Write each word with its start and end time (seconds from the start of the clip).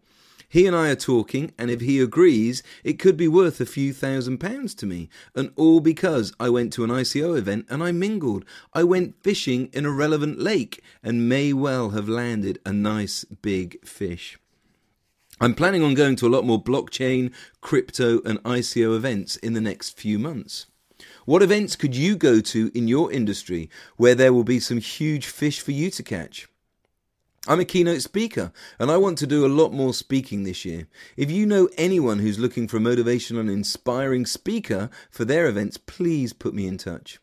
He 0.52 0.66
and 0.66 0.76
I 0.76 0.90
are 0.90 0.96
talking, 0.96 1.54
and 1.60 1.70
if 1.70 1.80
he 1.80 2.00
agrees, 2.00 2.64
it 2.84 2.98
could 2.98 3.16
be 3.16 3.28
worth 3.28 3.62
a 3.62 3.68
few 3.68 3.94
thousand 3.94 4.40
pounds 4.40 4.74
to 4.76 4.88
me. 4.88 5.08
And 5.36 5.52
all 5.56 5.80
because 5.80 6.34
I 6.40 6.50
went 6.50 6.74
to 6.74 6.84
an 6.84 6.90
ICO 6.90 7.38
event 7.38 7.68
and 7.70 7.84
I 7.84 7.92
mingled. 7.92 8.46
I 8.74 8.84
went 8.84 9.24
fishing 9.24 9.70
in 9.74 9.86
a 9.86 9.92
relevant 9.92 10.40
lake 10.40 10.84
and 11.04 11.30
may 11.30 11.54
well 11.54 11.92
have 11.92 12.10
landed 12.10 12.60
a 12.66 12.74
nice 12.74 13.26
big 13.26 13.86
fish. 13.86 14.40
I'm 15.40 15.54
planning 15.54 15.84
on 15.84 15.94
going 15.94 16.16
to 16.18 16.28
a 16.28 16.34
lot 16.36 16.46
more 16.46 16.62
blockchain, 16.62 17.32
crypto, 17.62 18.20
and 18.26 18.44
ICO 18.44 18.96
events 18.96 19.38
in 19.38 19.54
the 19.54 19.62
next 19.62 19.98
few 19.98 20.18
months. 20.18 20.66
What 21.26 21.44
events 21.44 21.76
could 21.76 21.96
you 21.96 22.18
go 22.18 22.42
to 22.42 22.72
in 22.74 22.88
your 22.88 23.12
industry 23.12 23.70
where 23.98 24.16
there 24.16 24.34
will 24.34 24.44
be 24.44 24.60
some 24.60 24.80
huge 24.80 25.28
fish 25.28 25.62
for 25.62 25.72
you 25.72 25.92
to 25.92 26.02
catch? 26.02 26.49
I'm 27.48 27.60
a 27.60 27.66
keynote 27.66 28.02
speaker 28.02 28.52
and 28.80 28.92
I 28.92 28.98
want 28.98 29.18
to 29.20 29.28
do 29.28 29.46
a 29.46 29.48
lot 29.48 29.72
more 29.72 29.94
speaking 29.94 30.44
this 30.44 30.66
year. 30.66 30.88
If 31.16 31.32
you 31.32 31.46
know 31.46 31.70
anyone 31.78 32.20
who's 32.20 32.38
looking 32.38 32.68
for 32.68 32.78
a 32.78 32.82
motivational 32.82 33.40
and 33.40 33.50
inspiring 33.50 34.26
speaker 34.26 34.90
for 35.10 35.24
their 35.24 35.48
events, 35.48 35.78
please 35.78 36.34
put 36.34 36.54
me 36.54 36.68
in 36.68 36.78
touch. 36.78 37.20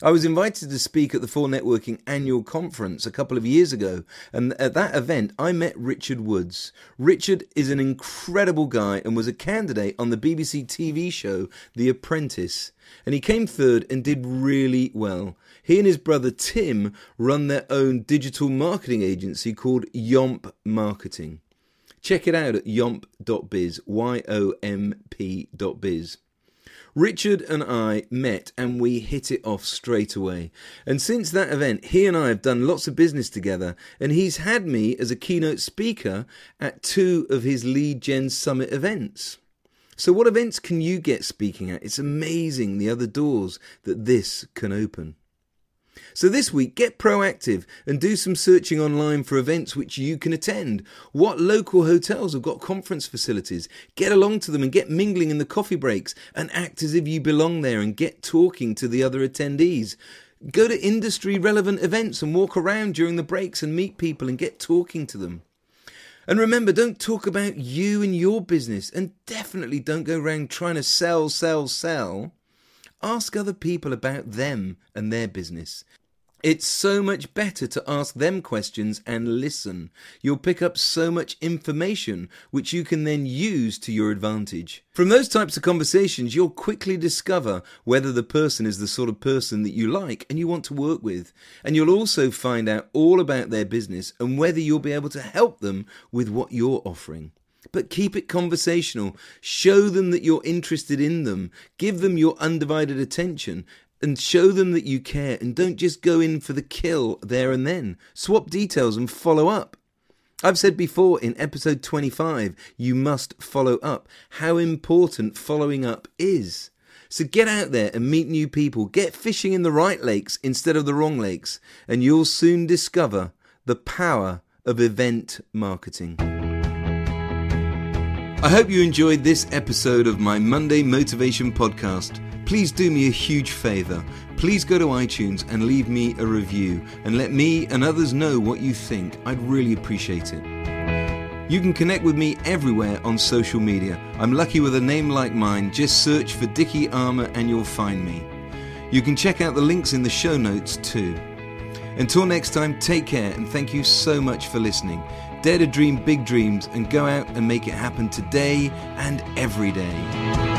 I 0.00 0.12
was 0.12 0.24
invited 0.24 0.70
to 0.70 0.78
speak 0.78 1.12
at 1.12 1.22
the 1.22 1.26
4Networking 1.26 1.98
annual 2.06 2.44
conference 2.44 3.04
a 3.04 3.10
couple 3.10 3.36
of 3.36 3.44
years 3.44 3.72
ago, 3.72 4.04
and 4.32 4.52
at 4.52 4.74
that 4.74 4.94
event 4.94 5.32
I 5.40 5.50
met 5.50 5.76
Richard 5.76 6.20
Woods. 6.20 6.72
Richard 6.98 7.42
is 7.56 7.68
an 7.68 7.80
incredible 7.80 8.66
guy 8.66 9.02
and 9.04 9.16
was 9.16 9.26
a 9.26 9.32
candidate 9.32 9.96
on 9.98 10.10
the 10.10 10.16
BBC 10.16 10.66
TV 10.66 11.12
show 11.12 11.48
The 11.74 11.88
Apprentice, 11.88 12.70
and 13.04 13.12
he 13.12 13.20
came 13.20 13.48
third 13.48 13.86
and 13.90 14.04
did 14.04 14.24
really 14.24 14.92
well. 14.94 15.36
He 15.68 15.76
and 15.76 15.86
his 15.86 15.98
brother 15.98 16.30
Tim 16.30 16.94
run 17.18 17.48
their 17.48 17.66
own 17.68 18.00
digital 18.00 18.48
marketing 18.48 19.02
agency 19.02 19.52
called 19.52 19.84
Yomp 19.92 20.50
Marketing. 20.64 21.40
Check 22.00 22.26
it 22.26 22.34
out 22.34 22.54
at 22.54 22.64
yomp.biz, 22.64 23.82
Y 23.84 24.22
O 24.30 24.54
M 24.62 24.94
P.biz. 25.10 26.16
Richard 26.94 27.42
and 27.42 27.62
I 27.62 28.04
met 28.10 28.50
and 28.56 28.80
we 28.80 29.00
hit 29.00 29.30
it 29.30 29.44
off 29.44 29.62
straight 29.62 30.16
away. 30.16 30.52
And 30.86 31.02
since 31.02 31.30
that 31.32 31.52
event, 31.52 31.84
he 31.84 32.06
and 32.06 32.16
I 32.16 32.28
have 32.28 32.40
done 32.40 32.66
lots 32.66 32.88
of 32.88 32.96
business 32.96 33.28
together, 33.28 33.76
and 34.00 34.10
he's 34.10 34.38
had 34.38 34.66
me 34.66 34.96
as 34.96 35.10
a 35.10 35.16
keynote 35.16 35.60
speaker 35.60 36.24
at 36.58 36.82
two 36.82 37.26
of 37.28 37.42
his 37.42 37.66
Lead 37.66 38.00
Gen 38.00 38.30
Summit 38.30 38.72
events. 38.72 39.36
So, 39.96 40.14
what 40.14 40.26
events 40.26 40.60
can 40.60 40.80
you 40.80 40.98
get 40.98 41.26
speaking 41.26 41.70
at? 41.70 41.82
It's 41.82 41.98
amazing 41.98 42.78
the 42.78 42.88
other 42.88 43.06
doors 43.06 43.58
that 43.82 44.06
this 44.06 44.46
can 44.54 44.72
open. 44.72 45.16
So 46.14 46.28
this 46.28 46.52
week, 46.52 46.74
get 46.74 46.98
proactive 46.98 47.64
and 47.86 48.00
do 48.00 48.16
some 48.16 48.34
searching 48.34 48.80
online 48.80 49.24
for 49.24 49.38
events 49.38 49.76
which 49.76 49.98
you 49.98 50.18
can 50.18 50.32
attend. 50.32 50.82
What 51.12 51.40
local 51.40 51.84
hotels 51.84 52.32
have 52.32 52.42
got 52.42 52.60
conference 52.60 53.06
facilities? 53.06 53.68
Get 53.94 54.12
along 54.12 54.40
to 54.40 54.50
them 54.50 54.62
and 54.62 54.72
get 54.72 54.90
mingling 54.90 55.30
in 55.30 55.38
the 55.38 55.44
coffee 55.44 55.76
breaks 55.76 56.14
and 56.34 56.50
act 56.52 56.82
as 56.82 56.94
if 56.94 57.06
you 57.06 57.20
belong 57.20 57.60
there 57.60 57.80
and 57.80 57.96
get 57.96 58.22
talking 58.22 58.74
to 58.76 58.88
the 58.88 59.02
other 59.02 59.26
attendees. 59.26 59.96
Go 60.52 60.68
to 60.68 60.80
industry 60.80 61.38
relevant 61.38 61.82
events 61.82 62.22
and 62.22 62.34
walk 62.34 62.56
around 62.56 62.94
during 62.94 63.16
the 63.16 63.22
breaks 63.22 63.62
and 63.62 63.74
meet 63.74 63.98
people 63.98 64.28
and 64.28 64.38
get 64.38 64.60
talking 64.60 65.06
to 65.08 65.18
them. 65.18 65.42
And 66.28 66.38
remember, 66.38 66.72
don't 66.72 67.00
talk 67.00 67.26
about 67.26 67.56
you 67.56 68.02
and 68.02 68.14
your 68.14 68.42
business, 68.42 68.90
and 68.90 69.12
definitely 69.24 69.80
don't 69.80 70.02
go 70.02 70.20
around 70.20 70.50
trying 70.50 70.74
to 70.74 70.82
sell, 70.82 71.30
sell, 71.30 71.68
sell. 71.68 72.32
Ask 73.02 73.36
other 73.36 73.52
people 73.52 73.92
about 73.92 74.32
them 74.32 74.76
and 74.94 75.12
their 75.12 75.28
business. 75.28 75.84
It's 76.42 76.68
so 76.68 77.02
much 77.02 77.34
better 77.34 77.66
to 77.66 77.82
ask 77.88 78.14
them 78.14 78.42
questions 78.42 79.00
and 79.04 79.40
listen. 79.40 79.90
You'll 80.20 80.36
pick 80.36 80.62
up 80.62 80.78
so 80.78 81.10
much 81.10 81.36
information 81.40 82.28
which 82.52 82.72
you 82.72 82.84
can 82.84 83.02
then 83.02 83.26
use 83.26 83.76
to 83.80 83.92
your 83.92 84.12
advantage. 84.12 84.84
From 84.92 85.08
those 85.08 85.28
types 85.28 85.56
of 85.56 85.64
conversations, 85.64 86.36
you'll 86.36 86.50
quickly 86.50 86.96
discover 86.96 87.62
whether 87.82 88.12
the 88.12 88.22
person 88.22 88.66
is 88.66 88.78
the 88.78 88.86
sort 88.86 89.08
of 89.08 89.18
person 89.18 89.64
that 89.64 89.74
you 89.74 89.90
like 89.90 90.26
and 90.30 90.38
you 90.38 90.46
want 90.46 90.64
to 90.66 90.74
work 90.74 91.02
with. 91.02 91.32
And 91.64 91.74
you'll 91.74 91.90
also 91.90 92.30
find 92.30 92.68
out 92.68 92.88
all 92.92 93.20
about 93.20 93.50
their 93.50 93.64
business 93.64 94.12
and 94.20 94.38
whether 94.38 94.60
you'll 94.60 94.78
be 94.78 94.92
able 94.92 95.10
to 95.10 95.20
help 95.20 95.58
them 95.58 95.86
with 96.12 96.28
what 96.28 96.52
you're 96.52 96.82
offering. 96.84 97.32
But 97.72 97.90
keep 97.90 98.16
it 98.16 98.28
conversational. 98.28 99.16
Show 99.40 99.88
them 99.88 100.10
that 100.10 100.22
you're 100.22 100.44
interested 100.44 101.00
in 101.00 101.24
them. 101.24 101.50
Give 101.76 102.00
them 102.00 102.18
your 102.18 102.36
undivided 102.38 102.98
attention 102.98 103.66
and 104.00 104.18
show 104.18 104.52
them 104.52 104.72
that 104.72 104.84
you 104.84 105.00
care 105.00 105.38
and 105.40 105.54
don't 105.54 105.76
just 105.76 106.02
go 106.02 106.20
in 106.20 106.40
for 106.40 106.52
the 106.52 106.62
kill 106.62 107.18
there 107.22 107.52
and 107.52 107.66
then. 107.66 107.96
Swap 108.14 108.50
details 108.50 108.96
and 108.96 109.10
follow 109.10 109.48
up. 109.48 109.76
I've 110.42 110.58
said 110.58 110.76
before 110.76 111.20
in 111.20 111.38
episode 111.38 111.82
25, 111.82 112.54
you 112.76 112.94
must 112.94 113.42
follow 113.42 113.78
up. 113.78 114.08
How 114.30 114.56
important 114.56 115.36
following 115.36 115.84
up 115.84 116.06
is. 116.16 116.70
So 117.08 117.24
get 117.24 117.48
out 117.48 117.72
there 117.72 117.90
and 117.92 118.08
meet 118.08 118.28
new 118.28 118.46
people. 118.46 118.86
Get 118.86 119.14
fishing 119.14 119.52
in 119.52 119.62
the 119.62 119.72
right 119.72 120.00
lakes 120.00 120.38
instead 120.42 120.76
of 120.76 120.86
the 120.86 120.94
wrong 120.94 121.18
lakes, 121.18 121.58
and 121.88 122.04
you'll 122.04 122.24
soon 122.24 122.66
discover 122.66 123.32
the 123.64 123.76
power 123.76 124.42
of 124.64 124.78
event 124.78 125.40
marketing. 125.52 126.37
I 128.40 128.48
hope 128.48 128.70
you 128.70 128.82
enjoyed 128.82 129.24
this 129.24 129.46
episode 129.52 130.06
of 130.06 130.20
my 130.20 130.38
Monday 130.38 130.82
Motivation 130.82 131.52
Podcast 131.52 132.20
please 132.48 132.72
do 132.72 132.90
me 132.90 133.08
a 133.08 133.10
huge 133.10 133.50
favour. 133.50 134.02
Please 134.38 134.64
go 134.64 134.78
to 134.78 134.86
iTunes 134.86 135.44
and 135.52 135.66
leave 135.66 135.86
me 135.86 136.14
a 136.18 136.24
review 136.24 136.82
and 137.04 137.18
let 137.18 137.30
me 137.30 137.66
and 137.66 137.84
others 137.84 138.14
know 138.14 138.40
what 138.40 138.58
you 138.58 138.72
think. 138.72 139.18
I'd 139.26 139.38
really 139.42 139.74
appreciate 139.74 140.32
it. 140.32 140.42
You 141.50 141.60
can 141.60 141.74
connect 141.74 142.04
with 142.04 142.16
me 142.16 142.38
everywhere 142.46 143.02
on 143.04 143.18
social 143.18 143.60
media. 143.60 144.00
I'm 144.18 144.32
lucky 144.32 144.60
with 144.60 144.76
a 144.76 144.80
name 144.80 145.10
like 145.10 145.34
mine. 145.34 145.70
Just 145.70 146.02
search 146.02 146.32
for 146.32 146.46
Dickie 146.46 146.88
Armour 146.88 147.30
and 147.34 147.50
you'll 147.50 147.64
find 147.64 148.02
me. 148.02 148.26
You 148.90 149.02
can 149.02 149.14
check 149.14 149.42
out 149.42 149.54
the 149.54 149.60
links 149.60 149.92
in 149.92 150.02
the 150.02 150.08
show 150.08 150.38
notes 150.38 150.78
too. 150.78 151.14
Until 151.98 152.24
next 152.24 152.54
time, 152.54 152.78
take 152.78 153.04
care 153.04 153.34
and 153.34 153.46
thank 153.46 153.74
you 153.74 153.84
so 153.84 154.22
much 154.22 154.46
for 154.46 154.58
listening. 154.58 155.02
Dare 155.42 155.58
to 155.58 155.66
dream 155.66 155.96
big 155.96 156.24
dreams 156.24 156.68
and 156.72 156.90
go 156.90 157.06
out 157.06 157.28
and 157.30 157.46
make 157.46 157.68
it 157.68 157.74
happen 157.74 158.08
today 158.08 158.70
and 158.96 159.22
every 159.36 159.72
day. 159.72 160.57